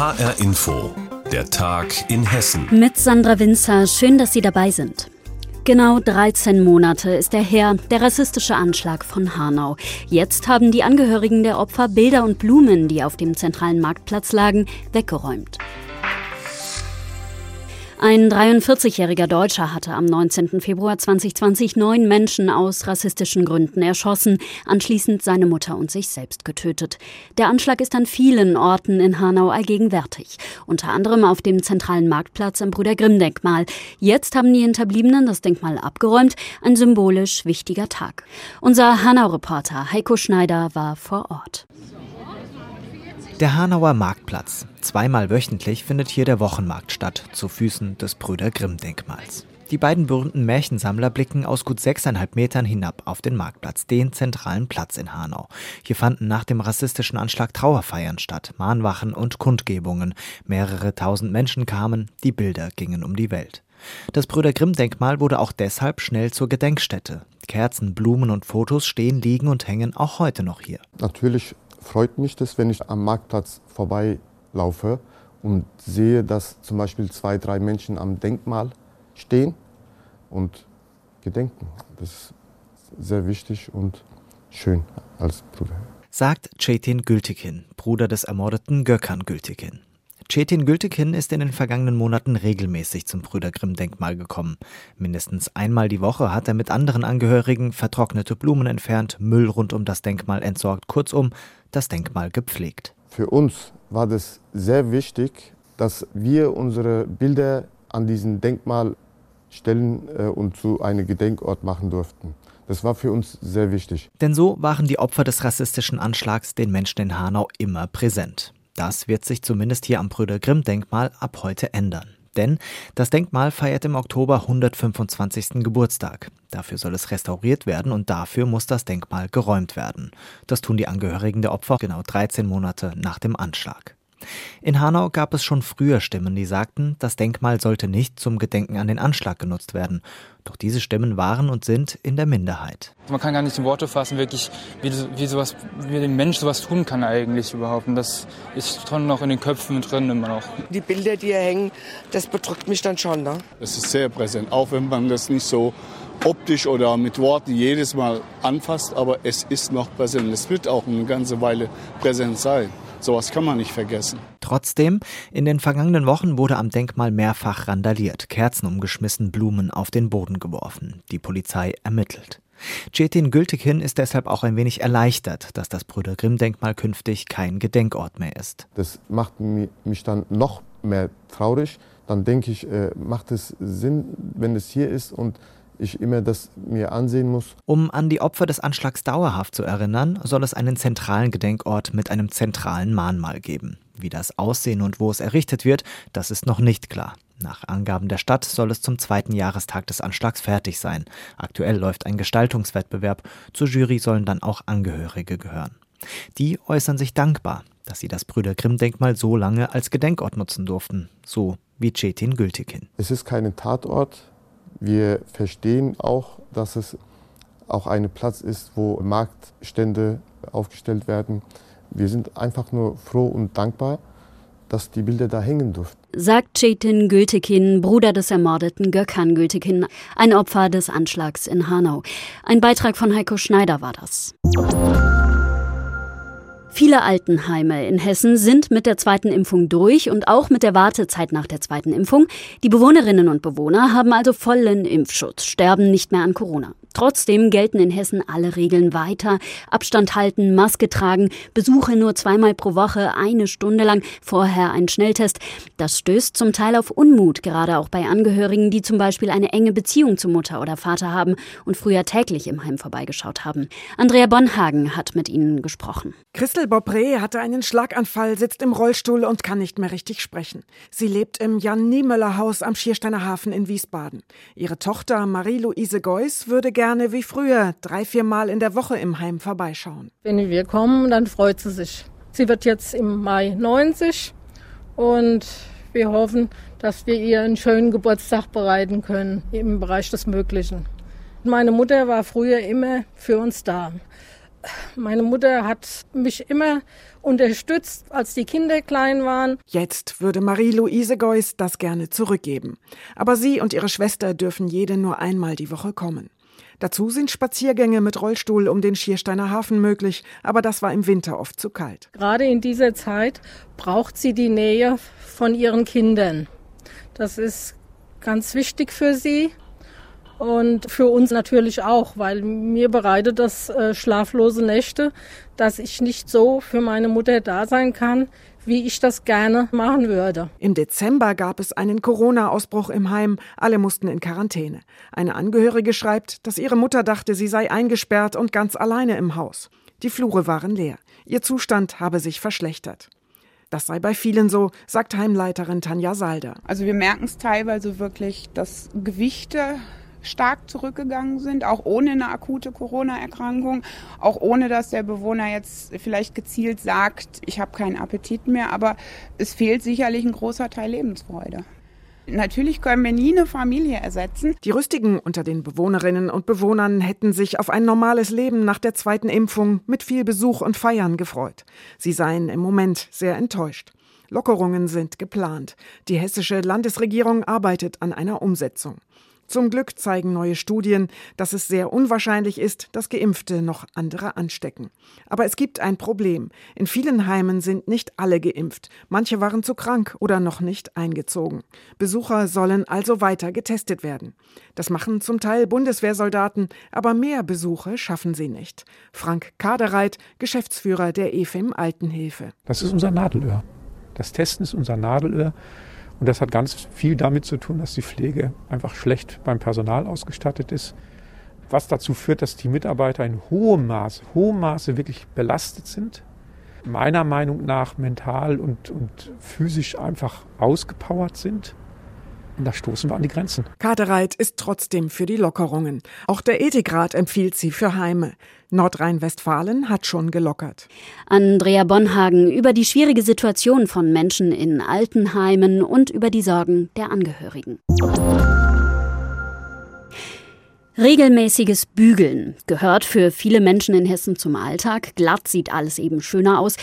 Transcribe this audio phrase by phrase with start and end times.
[0.00, 0.94] HR Info,
[1.30, 2.66] der Tag in Hessen.
[2.70, 5.10] Mit Sandra Winzer, schön, dass Sie dabei sind.
[5.64, 9.76] Genau 13 Monate ist er her, der rassistische Anschlag von Hanau.
[10.08, 14.64] Jetzt haben die Angehörigen der Opfer Bilder und Blumen, die auf dem zentralen Marktplatz lagen,
[14.92, 15.58] weggeräumt.
[18.02, 20.62] Ein 43-jähriger Deutscher hatte am 19.
[20.62, 26.96] Februar 2020 neun Menschen aus rassistischen Gründen erschossen, anschließend seine Mutter und sich selbst getötet.
[27.36, 32.62] Der Anschlag ist an vielen Orten in Hanau allgegenwärtig, unter anderem auf dem zentralen Marktplatz
[32.62, 33.66] am Brüder Grimm Denkmal.
[33.98, 38.24] Jetzt haben die Hinterbliebenen das Denkmal abgeräumt, ein symbolisch wichtiger Tag.
[38.62, 41.66] Unser Hanau-Reporter Heiko Schneider war vor Ort.
[43.40, 44.66] Der Hanauer Marktplatz.
[44.82, 49.46] Zweimal wöchentlich findet hier der Wochenmarkt statt, zu Füßen des Brüder Grimm-Denkmals.
[49.70, 54.68] Die beiden berühmten Märchensammler blicken aus gut sechseinhalb Metern hinab auf den Marktplatz, den zentralen
[54.68, 55.48] Platz in Hanau.
[55.82, 60.12] Hier fanden nach dem rassistischen Anschlag Trauerfeiern statt, Mahnwachen und Kundgebungen.
[60.44, 63.62] Mehrere tausend Menschen kamen, die Bilder gingen um die Welt.
[64.12, 67.22] Das Brüder Grimm-Denkmal wurde auch deshalb schnell zur Gedenkstätte.
[67.48, 70.78] Kerzen, Blumen und Fotos stehen, liegen und hängen auch heute noch hier.
[71.00, 75.00] Natürlich freut mich das, wenn ich am Marktplatz vorbeilaufe
[75.42, 78.70] und sehe, dass zum Beispiel zwei, drei Menschen am Denkmal
[79.14, 79.54] stehen
[80.28, 80.66] und
[81.22, 81.66] gedenken.
[81.98, 82.34] Das ist
[82.98, 84.04] sehr wichtig und
[84.50, 84.84] schön
[85.18, 85.76] als Bruder.
[86.10, 89.80] Sagt Cetin Gültekin, Bruder des ermordeten Gökhan Gültekin.
[90.30, 94.58] Cetin Gültekin ist in den vergangenen Monaten regelmäßig zum Brüder Grimm Denkmal gekommen.
[94.96, 99.84] Mindestens einmal die Woche hat er mit anderen Angehörigen vertrocknete Blumen entfernt, Müll rund um
[99.84, 101.30] das Denkmal entsorgt, kurzum
[101.72, 102.94] das Denkmal gepflegt.
[103.08, 108.94] Für uns war das sehr wichtig, dass wir unsere Bilder an diesem Denkmal
[109.48, 112.36] stellen äh, und zu einem Gedenkort machen durften.
[112.68, 114.08] Das war für uns sehr wichtig.
[114.20, 118.54] Denn so waren die Opfer des rassistischen Anschlags den Menschen in Hanau immer präsent.
[118.80, 122.16] Das wird sich zumindest hier am Brüder Grimm Denkmal ab heute ändern.
[122.34, 122.58] Denn
[122.94, 125.62] das Denkmal feiert im Oktober 125.
[125.62, 126.30] Geburtstag.
[126.50, 130.12] Dafür soll es restauriert werden und dafür muss das Denkmal geräumt werden.
[130.46, 133.96] Das tun die Angehörigen der Opfer genau 13 Monate nach dem Anschlag.
[134.62, 138.76] In Hanau gab es schon früher Stimmen, die sagten, das Denkmal sollte nicht zum Gedenken
[138.76, 140.02] an den Anschlag genutzt werden.
[140.44, 142.94] Doch diese Stimmen waren und sind in der Minderheit.
[143.08, 144.50] Man kann gar nicht in Worte fassen, wirklich,
[144.82, 147.88] wie, wie, sowas, wie ein Mensch sowas tun kann eigentlich überhaupt.
[147.88, 150.42] Und das ist schon noch in den Köpfen drin immer noch.
[150.70, 151.70] Die Bilder, die hier hängen,
[152.10, 153.22] das bedrückt mich dann schon.
[153.22, 153.38] Ne?
[153.60, 155.74] Es ist sehr präsent, auch wenn man das nicht so
[156.24, 160.32] optisch oder mit Worten jedes Mal anfasst, aber es ist noch präsent.
[160.32, 161.68] Es wird auch eine ganze Weile
[162.00, 162.70] präsent sein.
[163.00, 164.18] Sowas kann man nicht vergessen.
[164.40, 165.00] Trotzdem,
[165.32, 170.38] in den vergangenen Wochen wurde am Denkmal mehrfach randaliert, Kerzen umgeschmissen, Blumen auf den Boden
[170.38, 171.02] geworfen.
[171.10, 172.42] Die Polizei ermittelt.
[172.94, 177.58] Cetin Gültekin ist deshalb auch ein wenig erleichtert, dass das Brüder Grimm Denkmal künftig kein
[177.58, 178.66] Gedenkort mehr ist.
[178.74, 181.78] Das macht mich dann noch mehr traurig.
[182.06, 185.38] Dann denke ich, äh, macht es Sinn, wenn es hier ist und
[185.80, 187.56] ich immer das mir ansehen muss.
[187.66, 192.10] Um an die Opfer des Anschlags dauerhaft zu erinnern, soll es einen zentralen Gedenkort mit
[192.10, 193.78] einem zentralen Mahnmal geben.
[193.96, 197.14] Wie das aussehen und wo es errichtet wird, das ist noch nicht klar.
[197.42, 201.06] Nach Angaben der Stadt soll es zum zweiten Jahrestag des Anschlags fertig sein.
[201.38, 203.22] Aktuell läuft ein Gestaltungswettbewerb.
[203.54, 205.70] Zur Jury sollen dann auch Angehörige gehören.
[206.38, 211.08] Die äußern sich dankbar, dass sie das Brüder Grimm-Denkmal so lange als Gedenkort nutzen durften.
[211.24, 212.88] So wie Cetin Gültikin.
[212.98, 214.29] Es ist kein Tatort,
[214.78, 216.96] wir verstehen auch, dass es
[217.68, 220.20] auch ein Platz ist, wo Marktstände
[220.52, 221.42] aufgestellt werden.
[221.90, 223.98] Wir sind einfach nur froh und dankbar,
[224.68, 225.98] dass die Bilder da hängen durften.
[226.16, 229.86] Sagt Cetin Gültekin, Bruder des ermordeten Gökhan Gültekin,
[230.16, 232.02] ein Opfer des Anschlags in Hanau.
[232.44, 234.34] Ein Beitrag von Heiko Schneider war das.
[236.72, 241.32] Viele Altenheime in Hessen sind mit der zweiten Impfung durch und auch mit der Wartezeit
[241.32, 242.26] nach der zweiten Impfung.
[242.62, 246.74] Die Bewohnerinnen und Bewohner haben also vollen Impfschutz, sterben nicht mehr an Corona.
[246.92, 249.38] Trotzdem gelten in Hessen alle Regeln weiter.
[249.70, 255.38] Abstand halten, Maske tragen, Besuche nur zweimal pro Woche, eine Stunde lang, vorher ein Schnelltest.
[255.76, 259.72] Das stößt zum Teil auf Unmut, gerade auch bei Angehörigen, die zum Beispiel eine enge
[259.72, 263.68] Beziehung zu Mutter oder Vater haben und früher täglich im Heim vorbeigeschaut haben.
[263.96, 266.14] Andrea Bonhagen hat mit ihnen gesprochen.
[266.32, 270.64] Christel Bobré hatte einen Schlaganfall, sitzt im Rollstuhl und kann nicht mehr richtig sprechen.
[270.90, 274.22] Sie lebt im Jan-Niemöller-Haus am Schiersteiner Hafen in Wiesbaden.
[274.54, 279.20] Ihre Tochter Marie-Louise Geuss würde gerne wie früher drei, vier Mal in der Woche im
[279.20, 280.10] Heim vorbeischauen.
[280.22, 282.04] Wenn wir kommen, dann freut sie sich.
[282.32, 284.34] Sie wird jetzt im Mai 90
[284.96, 285.46] und
[285.92, 286.48] wir hoffen,
[286.78, 290.86] dass wir ihr einen schönen Geburtstag bereiten können im Bereich des Möglichen.
[291.42, 293.92] Meine Mutter war früher immer für uns da.
[294.96, 296.82] Meine Mutter hat mich immer
[297.22, 299.58] unterstützt, als die Kinder klein waren.
[299.66, 302.76] Jetzt würde Marie-Louise Geuss das gerne zurückgeben.
[303.16, 306.30] Aber sie und ihre Schwester dürfen jede nur einmal die Woche kommen.
[306.78, 311.38] Dazu sind Spaziergänge mit Rollstuhl um den Schiersteiner Hafen möglich, aber das war im Winter
[311.38, 312.08] oft zu kalt.
[312.12, 313.40] Gerade in dieser Zeit
[313.76, 314.96] braucht sie die Nähe
[315.26, 316.48] von ihren Kindern.
[317.12, 317.74] Das ist
[318.20, 319.50] ganz wichtig für sie
[320.40, 325.12] und für uns natürlich auch, weil mir bereitet das äh, schlaflose Nächte,
[325.58, 328.26] dass ich nicht so für meine Mutter da sein kann,
[328.64, 330.48] wie ich das gerne machen würde.
[330.58, 333.38] Im Dezember gab es einen Corona-Ausbruch im Heim.
[333.58, 334.80] Alle mussten in Quarantäne.
[335.12, 339.68] Eine Angehörige schreibt, dass ihre Mutter dachte, sie sei eingesperrt und ganz alleine im Haus.
[340.02, 340.96] Die Flure waren leer.
[341.26, 343.10] Ihr Zustand habe sich verschlechtert.
[343.68, 346.54] Das sei bei vielen so, sagt Heimleiterin Tanja Salder.
[346.64, 349.76] Also wir merken es teilweise wirklich, dass Gewichte
[350.22, 353.82] stark zurückgegangen sind, auch ohne eine akute Corona-Erkrankung,
[354.18, 358.96] auch ohne dass der Bewohner jetzt vielleicht gezielt sagt, ich habe keinen Appetit mehr, aber
[359.38, 361.64] es fehlt sicherlich ein großer Teil Lebensfreude.
[362.26, 364.54] Natürlich können wir nie eine Familie ersetzen.
[364.62, 368.94] Die Rüstigen unter den Bewohnerinnen und Bewohnern hätten sich auf ein normales Leben nach der
[368.94, 371.64] zweiten Impfung mit viel Besuch und Feiern gefreut.
[371.98, 373.92] Sie seien im Moment sehr enttäuscht.
[374.28, 375.74] Lockerungen sind geplant.
[376.06, 378.98] Die hessische Landesregierung arbeitet an einer Umsetzung.
[379.50, 384.90] Zum Glück zeigen neue Studien, dass es sehr unwahrscheinlich ist, dass Geimpfte noch andere anstecken.
[385.26, 386.50] Aber es gibt ein Problem.
[386.76, 388.90] In vielen Heimen sind nicht alle geimpft.
[389.08, 391.64] Manche waren zu krank oder noch nicht eingezogen.
[391.98, 394.34] Besucher sollen also weiter getestet werden.
[394.76, 398.84] Das machen zum Teil Bundeswehrsoldaten, aber mehr Besuche schaffen sie nicht.
[399.12, 402.50] Frank Kadereit, Geschäftsführer der EFIM Altenhilfe.
[402.66, 403.64] Das ist unser Nadelöhr.
[404.14, 405.54] Das Testen ist unser Nadelöhr.
[406.20, 410.06] Und das hat ganz viel damit zu tun, dass die Pflege einfach schlecht beim Personal
[410.06, 410.94] ausgestattet ist.
[411.70, 416.22] Was dazu führt, dass die Mitarbeiter in hohem Maße, hohem Maße wirklich belastet sind.
[416.84, 421.74] Meiner Meinung nach mental und, und physisch einfach ausgepowert sind.
[422.60, 423.64] Und da stoßen wir an die Grenzen.
[423.78, 426.02] Kadereit ist trotzdem für die Lockerungen.
[426.26, 428.34] Auch der Ethikrat empfiehlt sie für Heime.
[428.68, 430.86] Nordrhein-Westfalen hat schon gelockert.
[431.24, 437.10] Andrea Bonhagen über die schwierige Situation von Menschen in Altenheimen und über die Sorgen der
[437.10, 437.78] Angehörigen.
[440.98, 445.16] Regelmäßiges Bügeln gehört für viele Menschen in Hessen zum Alltag.
[445.16, 446.76] Glatt sieht alles eben schöner aus.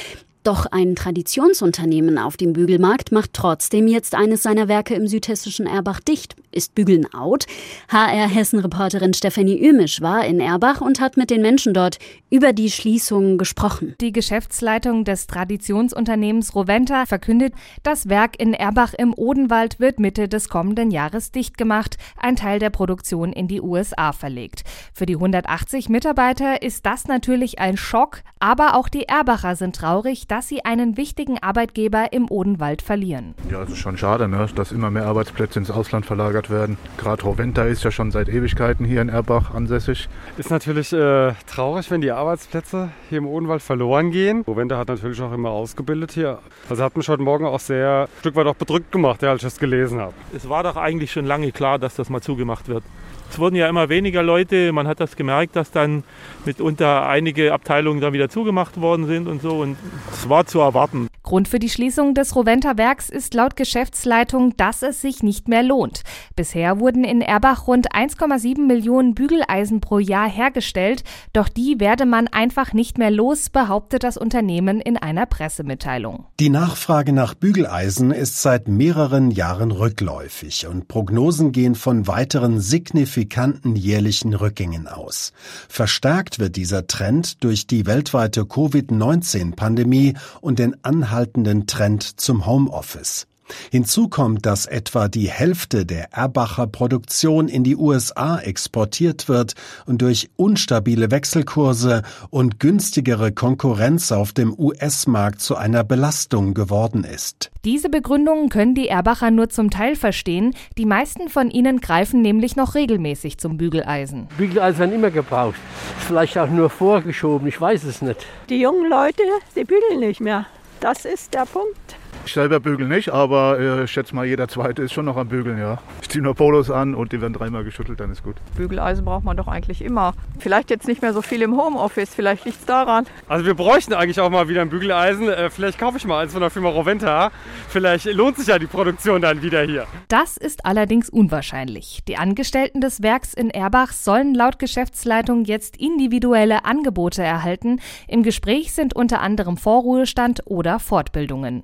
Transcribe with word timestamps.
Doch 0.48 0.66
ein 0.66 0.96
Traditionsunternehmen 0.96 2.18
auf 2.18 2.38
dem 2.38 2.54
Bügelmarkt 2.54 3.12
macht 3.12 3.34
trotzdem 3.34 3.86
jetzt 3.86 4.16
eines 4.16 4.44
seiner 4.44 4.70
Werke 4.70 4.94
im 4.94 5.06
südhessischen 5.06 5.68
Erbach 5.68 6.00
dicht. 6.00 6.38
Ist 6.58 6.74
Bügeln 6.74 7.06
out? 7.14 7.46
HR 7.90 8.28
Hessen-Reporterin 8.28 9.14
Stefanie 9.14 9.60
Ümisch 9.60 10.02
war 10.02 10.26
in 10.26 10.40
Erbach 10.40 10.82
und 10.82 11.00
hat 11.00 11.18
mit 11.18 11.30
den 11.30 11.44
Menschen 11.44 11.76
dort 11.76 12.00
über 12.32 12.54
die 12.54 12.72
Schließung 12.72 13.38
gesprochen. 13.38 13.94
Die 14.02 14.12
Geschäftsleitung 14.12 15.04
des 15.04 15.28
Traditionsunternehmens 15.28 16.56
Roventa 16.56 17.06
verkündet, 17.06 17.54
das 17.84 18.10
Werk 18.10 18.40
in 18.40 18.56
Erbach 18.56 18.96
im 18.96 19.14
Odenwald 19.14 19.80
wird 19.80 20.00
Mitte 20.00 20.28
des 20.28 20.50
kommenden 20.50 20.90
Jahres 20.90 21.32
dicht 21.32 21.58
gemacht, 21.58 21.98
ein 22.18 22.36
Teil 22.36 22.58
der 22.58 22.72
Produktion 22.72 23.32
in 23.32 23.48
die 23.48 23.62
USA 23.62 24.12
verlegt. 24.12 24.64
Für 24.94 25.06
die 25.06 25.16
180 25.16 25.90
Mitarbeiter 25.90 26.64
ist 26.64 26.88
das 26.88 27.08
natürlich 27.08 27.60
ein 27.60 27.78
Schock, 27.78 28.24
aber 28.40 28.76
auch 28.76 28.90
die 28.90 29.04
Erbacher 29.04 29.56
sind 29.56 29.76
traurig, 29.76 30.28
dass 30.28 30.48
dass 30.48 30.56
sie 30.56 30.64
einen 30.64 30.96
wichtigen 30.96 31.40
Arbeitgeber 31.40 32.14
im 32.14 32.32
Odenwald 32.32 32.82
verlieren. 32.82 33.34
Ja, 33.52 33.64
es 33.64 33.72
ist 33.72 33.80
schon 33.80 33.98
schade, 33.98 34.30
ne? 34.30 34.48
dass 34.56 34.72
immer 34.72 34.90
mehr 34.90 35.06
Arbeitsplätze 35.06 35.60
ins 35.60 35.70
Ausland 35.70 36.06
verlagert 36.06 36.47
werden. 36.50 36.78
Gerade 36.98 37.24
Roventa 37.24 37.64
ist 37.64 37.84
ja 37.84 37.92
schon 37.92 38.12
seit 38.12 38.30
Ewigkeiten 38.30 38.86
hier 38.86 39.02
in 39.02 39.10
Erbach 39.10 39.54
ansässig. 39.54 40.10
Ist 40.38 40.52
natürlich 40.52 40.94
äh, 40.94 41.34
traurig, 41.48 41.90
wenn 41.92 42.02
die 42.02 42.12
Arbeitsplätze 42.12 42.90
hier 43.10 43.18
im 43.20 43.28
Odenwald 43.28 43.62
verloren 43.62 44.12
gehen. 44.12 44.44
Roventa 44.48 44.78
hat 44.78 44.88
natürlich 44.88 45.22
auch 45.22 45.34
immer 45.34 45.50
ausgebildet 45.50 46.12
hier. 46.12 46.40
Also 46.70 46.84
hat 46.84 46.98
mich 46.98 47.10
heute 47.10 47.22
Morgen 47.22 47.46
auch 47.46 47.60
sehr 47.60 48.08
ein 48.08 48.20
Stück 48.20 48.36
weit 48.36 48.48
auch 48.48 48.56
bedrückt 48.56 48.92
gemacht, 48.92 49.24
als 49.24 49.38
ich 49.38 49.48
das 49.48 49.60
gelesen 49.60 50.00
habe. 50.00 50.14
Es 50.36 50.48
war 50.50 50.64
doch 50.64 50.76
eigentlich 50.76 51.12
schon 51.12 51.26
lange 51.26 51.52
klar, 51.52 51.80
dass 51.80 51.96
das 51.96 52.10
mal 52.10 52.22
zugemacht 52.22 52.68
wird. 52.68 52.84
Es 53.30 53.40
wurden 53.40 53.56
ja 53.56 53.68
immer 53.68 53.90
weniger 53.90 54.24
Leute. 54.24 54.72
Man 54.72 54.88
hat 54.88 55.00
das 55.00 55.16
gemerkt, 55.16 55.56
dass 55.56 55.72
dann 55.72 56.04
mitunter 56.46 57.08
einige 57.08 57.54
Abteilungen 57.54 58.00
dann 58.00 58.14
wieder 58.14 58.30
zugemacht 58.30 58.80
worden 58.80 59.06
sind 59.06 59.28
und 59.28 59.42
so. 59.42 59.60
Und 59.60 59.78
es 60.12 60.30
war 60.30 60.46
zu 60.46 60.60
erwarten. 60.60 61.08
Grund 61.28 61.50
für 61.50 61.60
die 61.60 61.70
Schließung 61.70 62.14
des 62.14 62.38
Roventa 62.38 62.78
Werks 62.78 63.10
ist 63.10 63.34
laut 63.34 63.58
Geschäftsleitung, 63.58 64.56
dass 64.56 64.82
es 64.82 65.02
sich 65.02 65.24
nicht 65.24 65.50
mehr 65.50 65.62
lohnt. 65.62 66.04
Bisher 66.38 66.80
wurden 66.80 67.04
in 67.04 67.20
Erbach 67.20 67.68
rund 67.68 67.92
1,7 67.92 68.66
Millionen 68.66 69.14
Bügeleisen 69.14 69.82
pro 69.82 70.00
Jahr 70.00 70.30
hergestellt. 70.30 71.04
Doch 71.34 71.50
die 71.50 71.82
werde 71.82 72.06
man 72.06 72.30
einfach 72.30 72.72
nicht 72.72 72.98
mehr 72.98 73.12
los, 73.12 73.50
behauptet 73.50 74.04
das 74.04 74.16
Unternehmen 74.16 74.80
in 74.80 74.96
einer 74.96 75.26
Pressemitteilung. 75.26 76.28
Die 76.40 76.50
Nachfrage 76.50 77.12
nach 77.12 77.34
Bügeleisen 77.34 78.12
ist 78.12 78.42
seit 78.42 78.70
mehreren 78.70 79.30
Jahren 79.30 79.72
rückläufig 79.72 80.66
und 80.66 80.88
Prognosen 80.88 81.52
gehen 81.52 81.76
von 81.76 82.08
weiteren 82.08 82.62
signifikanten 82.62 83.18
signifikanten 83.18 83.76
jährlichen 83.76 84.34
Rückgängen 84.34 84.88
aus. 84.88 85.34
Verstärkt 85.68 86.40
wird 86.40 86.56
dieser 86.56 86.88
Trend 86.88 87.44
durch 87.44 87.68
die 87.68 87.86
weltweite 87.86 88.46
Covid-19-Pandemie 88.46 90.14
und 90.40 90.60
den 90.60 90.76
anhaltenden 90.84 91.17
Trend 91.26 92.20
zum 92.20 92.46
Homeoffice. 92.46 93.28
Hinzu 93.72 94.08
kommt, 94.08 94.46
dass 94.46 94.66
etwa 94.66 95.08
die 95.08 95.30
Hälfte 95.30 95.86
der 95.86 96.14
Erbacher 96.14 96.68
Produktion 96.68 97.48
in 97.48 97.64
die 97.64 97.76
USA 97.76 98.40
exportiert 98.40 99.30
wird 99.30 99.54
und 99.86 100.02
durch 100.02 100.30
unstabile 100.36 101.12
Wechselkurse 101.12 102.04
und 102.30 102.60
günstigere 102.60 103.32
Konkurrenz 103.32 104.12
auf 104.12 104.34
dem 104.34 104.58
US-Markt 104.58 105.42
zu 105.42 105.56
einer 105.56 105.84
Belastung 105.84 106.54
geworden 106.54 107.04
ist. 107.04 107.52
Diese 107.66 107.90
Begründungen 107.90 108.50
können 108.50 108.76
die 108.76 108.88
Erbacher 108.88 109.32
nur 109.32 109.50
zum 109.50 109.70
Teil 109.70 109.96
verstehen. 109.96 110.56
Die 110.78 110.86
meisten 110.86 111.30
von 111.30 111.50
ihnen 111.50 111.82
greifen 111.82 112.22
nämlich 112.22 112.56
noch 112.56 112.76
regelmäßig 112.76 113.38
zum 113.38 113.58
Bügeleisen. 113.58 114.28
Bügeleisen 114.38 114.80
werden 114.80 114.96
immer 114.96 115.12
gebraucht. 115.12 115.56
Vielleicht 116.00 116.38
auch 116.38 116.50
nur 116.50 116.70
vorgeschoben, 116.70 117.48
ich 117.48 117.60
weiß 117.60 117.84
es 117.84 118.02
nicht. 118.02 118.26
Die 118.50 118.60
jungen 118.62 118.90
Leute, 118.90 119.24
die 119.56 119.66
bügeln 119.66 120.00
nicht 120.00 120.22
mehr. 120.22 120.46
Das 120.88 121.04
ist 121.04 121.34
der 121.34 121.46
Punkt. 121.46 121.98
Ich 122.28 122.34
selber 122.34 122.60
bügel 122.60 122.90
nicht, 122.90 123.08
aber 123.14 123.58
äh, 123.58 123.84
ich 123.86 123.92
schätze 123.92 124.14
mal, 124.14 124.26
jeder 124.26 124.50
Zweite 124.50 124.82
ist 124.82 124.92
schon 124.92 125.06
noch 125.06 125.16
am 125.16 125.30
Bügeln, 125.30 125.58
ja. 125.58 125.78
Ich 126.02 126.10
ziehe 126.10 126.22
nur 126.22 126.36
Polos 126.36 126.70
an 126.70 126.94
und 126.94 127.14
die 127.14 127.22
werden 127.22 127.32
dreimal 127.32 127.64
geschüttelt, 127.64 128.02
dann 128.02 128.12
ist 128.12 128.22
gut. 128.22 128.36
Bügeleisen 128.58 129.06
braucht 129.06 129.24
man 129.24 129.38
doch 129.38 129.48
eigentlich 129.48 129.82
immer. 129.82 130.14
Vielleicht 130.38 130.70
jetzt 130.70 130.90
nicht 130.90 131.02
mehr 131.02 131.14
so 131.14 131.22
viel 131.22 131.42
im 131.42 131.56
Homeoffice, 131.56 132.14
vielleicht 132.14 132.44
liegt 132.44 132.60
es 132.60 132.66
daran. 132.66 133.06
Also 133.30 133.46
wir 133.46 133.54
bräuchten 133.54 133.94
eigentlich 133.94 134.20
auch 134.20 134.30
mal 134.30 134.50
wieder 134.50 134.62
ein 134.62 134.70
Bügeleisen. 134.70 135.30
Äh, 135.30 135.50
vielleicht 135.50 135.80
kaufe 135.80 135.96
ich 135.96 136.06
mal 136.06 136.22
eins 136.22 136.34
von 136.34 136.42
der 136.42 136.50
Firma 136.50 136.68
Roventa. 136.68 137.32
Vielleicht 137.70 138.04
lohnt 138.08 138.36
sich 138.36 138.48
ja 138.48 138.60
die 138.60 138.68
Produktion 138.68 139.22
dann 139.22 139.42
wieder 139.42 139.62
hier. 139.62 139.88
Das 140.10 140.36
ist 140.36 140.66
allerdings 140.66 141.10
unwahrscheinlich. 141.10 142.02
Die 142.10 142.18
Angestellten 142.18 142.82
des 142.82 143.02
Werks 143.02 143.34
in 143.34 143.50
Erbach 143.52 143.94
sollen 143.94 144.36
laut 144.36 144.60
Geschäftsleitung 144.60 145.46
jetzt 145.46 145.78
individuelle 145.78 146.66
Angebote 146.66 147.24
erhalten. 147.24 147.80
Im 148.06 148.22
Gespräch 148.22 148.74
sind 148.74 148.98
unter 148.98 149.22
anderem 149.22 149.56
Vorruhestand 149.56 150.42
oder 150.44 150.80
Fortbildungen. 150.80 151.64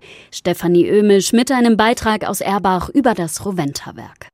Stefanie 0.53 0.87
Ömisch 0.87 1.33
mit 1.33 1.51
einem 1.51 1.77
Beitrag 1.77 2.25
aus 2.25 2.39
Erbach 2.39 2.87
über 2.89 3.15
das 3.15 3.43
Roventa-Werk. 3.43 4.27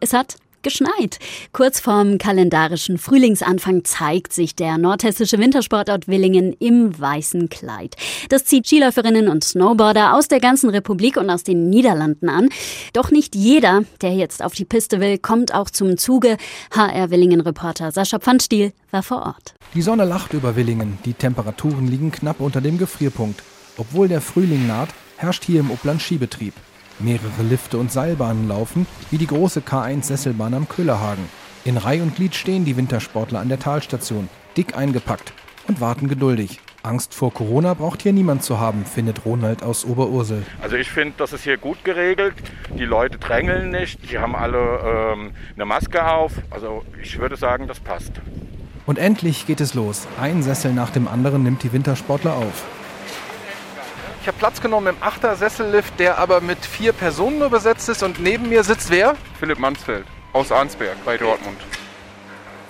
Es 0.00 0.12
hat 0.12 0.36
geschneit. 0.62 1.18
Kurz 1.52 1.80
vorm 1.80 2.18
kalendarischen 2.18 2.98
Frühlingsanfang 2.98 3.84
zeigt 3.84 4.32
sich 4.32 4.54
der 4.54 4.78
nordhessische 4.78 5.38
Wintersportort 5.38 6.08
Willingen 6.08 6.54
im 6.58 6.98
weißen 6.98 7.48
Kleid. 7.48 7.96
Das 8.28 8.44
zieht 8.44 8.66
Skiläuferinnen 8.66 9.28
und 9.28 9.44
Snowboarder 9.44 10.14
aus 10.14 10.28
der 10.28 10.40
ganzen 10.40 10.70
Republik 10.70 11.16
und 11.16 11.30
aus 11.30 11.42
den 11.42 11.68
Niederlanden 11.68 12.28
an. 12.28 12.48
Doch 12.92 13.10
nicht 13.10 13.34
jeder, 13.34 13.84
der 14.00 14.14
jetzt 14.14 14.42
auf 14.42 14.54
die 14.54 14.64
Piste 14.64 15.00
will, 15.00 15.18
kommt 15.18 15.54
auch 15.54 15.70
zum 15.70 15.96
Zuge. 15.96 16.36
HR 16.70 17.10
Willingen-Reporter 17.10 17.92
Sascha 17.92 18.18
Pfannstiel 18.18 18.72
war 18.90 19.02
vor 19.02 19.22
Ort. 19.22 19.54
Die 19.74 19.82
Sonne 19.82 20.04
lacht 20.04 20.32
über 20.32 20.56
Willingen. 20.56 20.98
Die 21.04 21.14
Temperaturen 21.14 21.88
liegen 21.88 22.12
knapp 22.12 22.40
unter 22.40 22.60
dem 22.60 22.78
Gefrierpunkt. 22.78 23.42
Obwohl 23.78 24.08
der 24.08 24.20
Frühling 24.20 24.66
naht, 24.66 24.90
herrscht 25.16 25.44
hier 25.44 25.60
im 25.60 25.70
Upland 25.70 26.02
Skibetrieb. 26.02 26.54
Mehrere 26.98 27.42
Lifte 27.48 27.78
und 27.78 27.90
Seilbahnen 27.90 28.48
laufen, 28.48 28.86
wie 29.10 29.18
die 29.18 29.26
große 29.26 29.60
K1-Sesselbahn 29.60 30.54
am 30.54 30.68
Köhlerhagen. 30.68 31.24
In 31.64 31.76
Reih 31.76 32.02
und 32.02 32.16
Glied 32.16 32.34
stehen 32.34 32.64
die 32.64 32.76
Wintersportler 32.76 33.40
an 33.40 33.48
der 33.48 33.58
Talstation, 33.58 34.28
dick 34.56 34.76
eingepackt 34.76 35.32
und 35.68 35.80
warten 35.80 36.08
geduldig. 36.08 36.60
Angst 36.82 37.14
vor 37.14 37.32
Corona 37.32 37.74
braucht 37.74 38.02
hier 38.02 38.12
niemand 38.12 38.42
zu 38.42 38.58
haben, 38.58 38.84
findet 38.84 39.24
Ronald 39.24 39.62
aus 39.62 39.84
Oberursel. 39.84 40.42
Also 40.60 40.74
ich 40.74 40.90
finde, 40.90 41.14
das 41.18 41.32
ist 41.32 41.44
hier 41.44 41.56
gut 41.56 41.84
geregelt. 41.84 42.34
Die 42.76 42.84
Leute 42.84 43.18
drängeln 43.18 43.70
nicht, 43.70 44.10
die 44.10 44.18
haben 44.18 44.34
alle 44.34 45.12
ähm, 45.14 45.30
eine 45.54 45.64
Maske 45.64 46.04
auf. 46.04 46.32
Also 46.50 46.82
ich 47.00 47.18
würde 47.20 47.36
sagen, 47.36 47.68
das 47.68 47.78
passt. 47.78 48.12
Und 48.84 48.98
endlich 48.98 49.46
geht 49.46 49.60
es 49.60 49.74
los. 49.74 50.08
Ein 50.20 50.42
Sessel 50.42 50.72
nach 50.72 50.90
dem 50.90 51.06
anderen 51.06 51.44
nimmt 51.44 51.62
die 51.62 51.72
Wintersportler 51.72 52.34
auf. 52.34 52.64
Ich 54.22 54.28
habe 54.28 54.38
Platz 54.38 54.60
genommen 54.60 54.86
im 54.86 55.02
Achter-Sessellift, 55.02 55.98
der 55.98 56.16
aber 56.18 56.40
mit 56.40 56.64
vier 56.64 56.92
Personen 56.92 57.40
nur 57.40 57.50
besetzt 57.50 57.88
ist. 57.88 58.04
Und 58.04 58.20
neben 58.20 58.48
mir 58.48 58.62
sitzt 58.62 58.88
wer? 58.88 59.16
Philipp 59.40 59.58
Mansfeld 59.58 60.06
aus 60.32 60.52
Arnsberg 60.52 60.94
bei 61.04 61.18
Dortmund. 61.18 61.58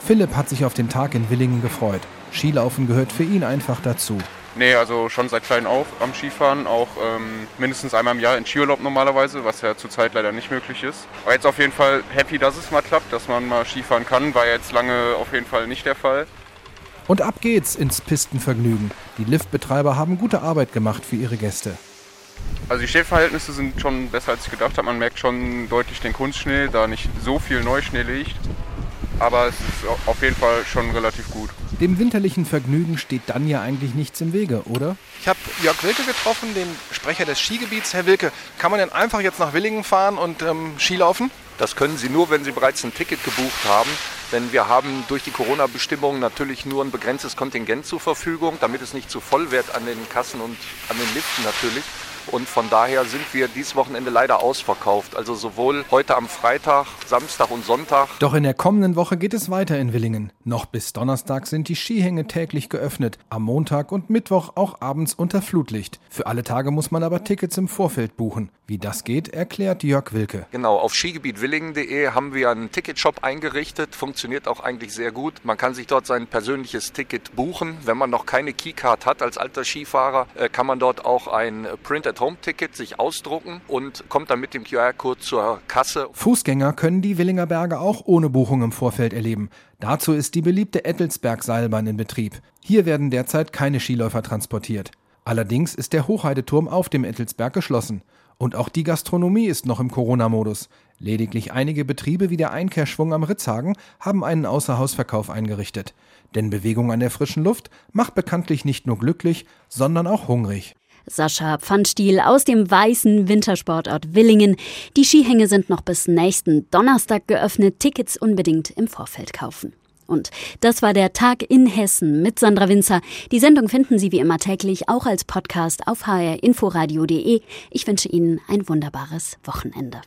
Philipp 0.00 0.34
hat 0.34 0.48
sich 0.48 0.64
auf 0.64 0.72
den 0.72 0.88
Tag 0.88 1.14
in 1.14 1.28
Willingen 1.28 1.60
gefreut. 1.60 2.00
Skilaufen 2.32 2.86
gehört 2.86 3.12
für 3.12 3.24
ihn 3.24 3.44
einfach 3.44 3.82
dazu. 3.82 4.16
Nee, 4.54 4.74
also 4.76 5.10
schon 5.10 5.28
seit 5.28 5.44
klein 5.44 5.66
auf 5.66 5.86
am 6.00 6.14
Skifahren, 6.14 6.66
auch 6.66 6.88
ähm, 7.04 7.46
mindestens 7.58 7.92
einmal 7.92 8.14
im 8.14 8.20
Jahr 8.20 8.38
in 8.38 8.46
Skiurlaub 8.46 8.80
normalerweise, 8.80 9.44
was 9.44 9.60
ja 9.60 9.76
zurzeit 9.76 10.14
leider 10.14 10.32
nicht 10.32 10.50
möglich 10.50 10.82
ist. 10.82 11.06
Aber 11.24 11.34
jetzt 11.34 11.44
auf 11.44 11.58
jeden 11.58 11.72
Fall 11.72 12.02
happy, 12.14 12.38
dass 12.38 12.56
es 12.56 12.70
mal 12.70 12.80
klappt, 12.80 13.12
dass 13.12 13.28
man 13.28 13.46
mal 13.46 13.66
Skifahren 13.66 14.06
kann, 14.06 14.34
war 14.34 14.46
jetzt 14.46 14.72
lange 14.72 15.16
auf 15.20 15.34
jeden 15.34 15.46
Fall 15.46 15.66
nicht 15.66 15.84
der 15.84 15.96
Fall. 15.96 16.26
Und 17.08 17.20
ab 17.20 17.40
geht's 17.40 17.74
ins 17.74 18.00
Pistenvergnügen. 18.00 18.90
Die 19.18 19.24
Liftbetreiber 19.24 19.96
haben 19.96 20.18
gute 20.18 20.42
Arbeit 20.42 20.72
gemacht 20.72 21.04
für 21.04 21.16
ihre 21.16 21.36
Gäste. 21.36 21.76
Also 22.68 22.82
die 22.82 22.88
Stehverhältnisse 22.88 23.52
sind 23.52 23.80
schon 23.80 24.08
besser 24.08 24.32
als 24.32 24.44
ich 24.44 24.50
gedacht 24.50 24.78
habe. 24.78 24.86
Man 24.86 24.98
merkt 24.98 25.18
schon 25.18 25.68
deutlich 25.68 26.00
den 26.00 26.12
Kunstschnee, 26.12 26.68
da 26.72 26.86
nicht 26.86 27.08
so 27.24 27.38
viel 27.38 27.62
Neuschnee 27.62 28.02
liegt. 28.02 28.36
Aber 29.18 29.46
es 29.46 29.54
ist 29.54 29.88
auf 30.06 30.22
jeden 30.22 30.34
Fall 30.36 30.64
schon 30.64 30.90
relativ 30.90 31.30
gut. 31.30 31.50
Dem 31.80 31.98
winterlichen 31.98 32.46
Vergnügen 32.46 32.98
steht 32.98 33.22
dann 33.26 33.46
ja 33.46 33.60
eigentlich 33.60 33.94
nichts 33.94 34.20
im 34.20 34.32
Wege, 34.32 34.62
oder? 34.66 34.96
Ich 35.20 35.28
habe 35.28 35.38
Jörg 35.62 35.82
Wilke 35.82 36.02
getroffen, 36.04 36.54
den 36.54 36.68
Sprecher 36.92 37.24
des 37.24 37.38
Skigebiets. 37.38 37.92
Herr 37.94 38.06
Wilke, 38.06 38.32
kann 38.58 38.70
man 38.70 38.80
denn 38.80 38.90
einfach 38.90 39.20
jetzt 39.20 39.38
nach 39.38 39.52
Willingen 39.52 39.84
fahren 39.84 40.18
und 40.18 40.42
ähm, 40.42 40.72
Skilaufen? 40.78 41.30
Das 41.58 41.76
können 41.76 41.96
Sie 41.98 42.08
nur, 42.08 42.30
wenn 42.30 42.44
Sie 42.44 42.52
bereits 42.52 42.82
ein 42.84 42.94
Ticket 42.94 43.22
gebucht 43.24 43.64
haben. 43.68 43.90
Denn 44.32 44.50
wir 44.50 44.66
haben 44.66 45.04
durch 45.08 45.22
die 45.22 45.30
Corona-Bestimmungen 45.30 46.18
natürlich 46.18 46.64
nur 46.64 46.82
ein 46.82 46.90
begrenztes 46.90 47.36
Kontingent 47.36 47.84
zur 47.84 48.00
Verfügung, 48.00 48.56
damit 48.60 48.80
es 48.80 48.94
nicht 48.94 49.10
zu 49.10 49.20
voll 49.20 49.50
wird 49.50 49.74
an 49.74 49.84
den 49.84 50.08
Kassen 50.08 50.40
und 50.40 50.56
an 50.88 50.96
den 50.96 51.14
Liften 51.14 51.44
natürlich. 51.44 51.84
Und 52.28 52.48
von 52.48 52.68
daher 52.70 53.04
sind 53.04 53.22
wir 53.32 53.48
dieses 53.48 53.76
Wochenende 53.76 54.10
leider 54.10 54.42
ausverkauft. 54.42 55.16
Also 55.16 55.34
sowohl 55.34 55.84
heute 55.90 56.16
am 56.16 56.28
Freitag, 56.28 56.86
Samstag 57.06 57.50
und 57.50 57.64
Sonntag. 57.64 58.08
Doch 58.18 58.34
in 58.34 58.42
der 58.42 58.54
kommenden 58.54 58.96
Woche 58.96 59.16
geht 59.16 59.34
es 59.34 59.50
weiter 59.50 59.78
in 59.78 59.92
Willingen. 59.92 60.32
Noch 60.44 60.66
bis 60.66 60.92
Donnerstag 60.92 61.46
sind 61.46 61.68
die 61.68 61.76
Skihänge 61.76 62.26
täglich 62.26 62.68
geöffnet. 62.68 63.18
Am 63.30 63.42
Montag 63.42 63.92
und 63.92 64.10
Mittwoch 64.10 64.52
auch 64.54 64.80
abends 64.80 65.14
unter 65.14 65.42
Flutlicht. 65.42 66.00
Für 66.10 66.26
alle 66.26 66.42
Tage 66.42 66.70
muss 66.70 66.90
man 66.90 67.02
aber 67.02 67.24
Tickets 67.24 67.58
im 67.58 67.68
Vorfeld 67.68 68.16
buchen. 68.16 68.50
Wie 68.66 68.78
das 68.78 69.04
geht, 69.04 69.28
erklärt 69.28 69.82
Jörg 69.82 70.12
Wilke. 70.12 70.46
Genau, 70.50 70.78
auf 70.78 70.94
skigebietwillingen.de 70.94 72.08
haben 72.10 72.32
wir 72.32 72.50
einen 72.50 72.70
Ticketshop 72.70 73.22
eingerichtet. 73.22 73.94
Funktioniert 73.94 74.48
auch 74.48 74.60
eigentlich 74.60 74.94
sehr 74.94 75.12
gut. 75.12 75.34
Man 75.44 75.56
kann 75.56 75.74
sich 75.74 75.86
dort 75.86 76.06
sein 76.06 76.26
persönliches 76.26 76.92
Ticket 76.92 77.34
buchen. 77.36 77.76
Wenn 77.84 77.98
man 77.98 78.10
noch 78.10 78.24
keine 78.24 78.52
Keycard 78.52 79.04
hat 79.04 79.20
als 79.20 79.36
alter 79.36 79.64
Skifahrer, 79.64 80.26
äh, 80.36 80.48
kann 80.48 80.66
man 80.66 80.78
dort 80.78 81.04
auch 81.04 81.26
ein 81.26 81.66
Print 81.82 82.06
At-Home-Ticket 82.12 82.76
sich 82.76 82.98
ausdrucken 82.98 83.62
und 83.68 84.04
kommt 84.08 84.30
dann 84.30 84.40
mit 84.40 84.52
dem 84.52 84.64
QR-Code 84.64 85.20
zur 85.20 85.60
Kasse. 85.66 86.08
Fußgänger 86.12 86.74
können 86.74 87.00
die 87.00 87.16
Willinger 87.16 87.46
Berge 87.46 87.80
auch 87.80 88.02
ohne 88.04 88.28
Buchung 88.28 88.62
im 88.62 88.72
Vorfeld 88.72 89.14
erleben. 89.14 89.48
Dazu 89.80 90.12
ist 90.12 90.34
die 90.34 90.42
beliebte 90.42 90.84
Ettelsberg-Seilbahn 90.84 91.86
in 91.86 91.96
Betrieb. 91.96 92.40
Hier 92.60 92.84
werden 92.84 93.10
derzeit 93.10 93.52
keine 93.52 93.80
Skiläufer 93.80 94.22
transportiert. 94.22 94.90
Allerdings 95.24 95.74
ist 95.74 95.94
der 95.94 96.06
Hochheideturm 96.06 96.68
auf 96.68 96.88
dem 96.88 97.04
Ettelsberg 97.04 97.54
geschlossen. 97.54 98.02
Und 98.36 98.56
auch 98.56 98.68
die 98.68 98.84
Gastronomie 98.84 99.46
ist 99.46 99.66
noch 99.66 99.80
im 99.80 99.90
Corona-Modus. 99.90 100.68
Lediglich 100.98 101.52
einige 101.52 101.84
Betriebe 101.84 102.28
wie 102.28 102.36
der 102.36 102.50
Einkehrschwung 102.50 103.14
am 103.14 103.22
Ritzhagen 103.22 103.76
haben 104.00 104.22
einen 104.22 104.46
Außerhausverkauf 104.46 105.30
eingerichtet. 105.30 105.94
Denn 106.34 106.50
Bewegung 106.50 106.92
an 106.92 107.00
der 107.00 107.10
frischen 107.10 107.44
Luft 107.44 107.70
macht 107.92 108.14
bekanntlich 108.14 108.64
nicht 108.64 108.86
nur 108.86 108.98
glücklich, 108.98 109.46
sondern 109.68 110.06
auch 110.06 110.28
hungrig. 110.28 110.74
Sascha 111.06 111.58
Pfannstiel 111.58 112.20
aus 112.20 112.44
dem 112.44 112.70
weißen 112.70 113.28
Wintersportort 113.28 114.14
Willingen. 114.14 114.56
Die 114.96 115.04
Skihänge 115.04 115.48
sind 115.48 115.68
noch 115.68 115.80
bis 115.80 116.08
nächsten 116.08 116.70
Donnerstag 116.70 117.26
geöffnet. 117.26 117.80
Tickets 117.80 118.16
unbedingt 118.16 118.70
im 118.70 118.88
Vorfeld 118.88 119.32
kaufen. 119.32 119.72
Und 120.06 120.30
das 120.60 120.82
war 120.82 120.92
der 120.92 121.12
Tag 121.12 121.42
in 121.48 121.66
Hessen 121.66 122.22
mit 122.22 122.38
Sandra 122.38 122.68
Winzer. 122.68 123.00
Die 123.30 123.40
Sendung 123.40 123.68
finden 123.68 123.98
Sie 123.98 124.12
wie 124.12 124.18
immer 124.18 124.38
täglich 124.38 124.88
auch 124.88 125.06
als 125.06 125.24
Podcast 125.24 125.86
auf 125.86 126.06
hrinforadio.de. 126.06 127.40
Ich 127.70 127.86
wünsche 127.86 128.08
Ihnen 128.08 128.40
ein 128.48 128.68
wunderbares 128.68 129.38
Wochenende. 129.44 130.02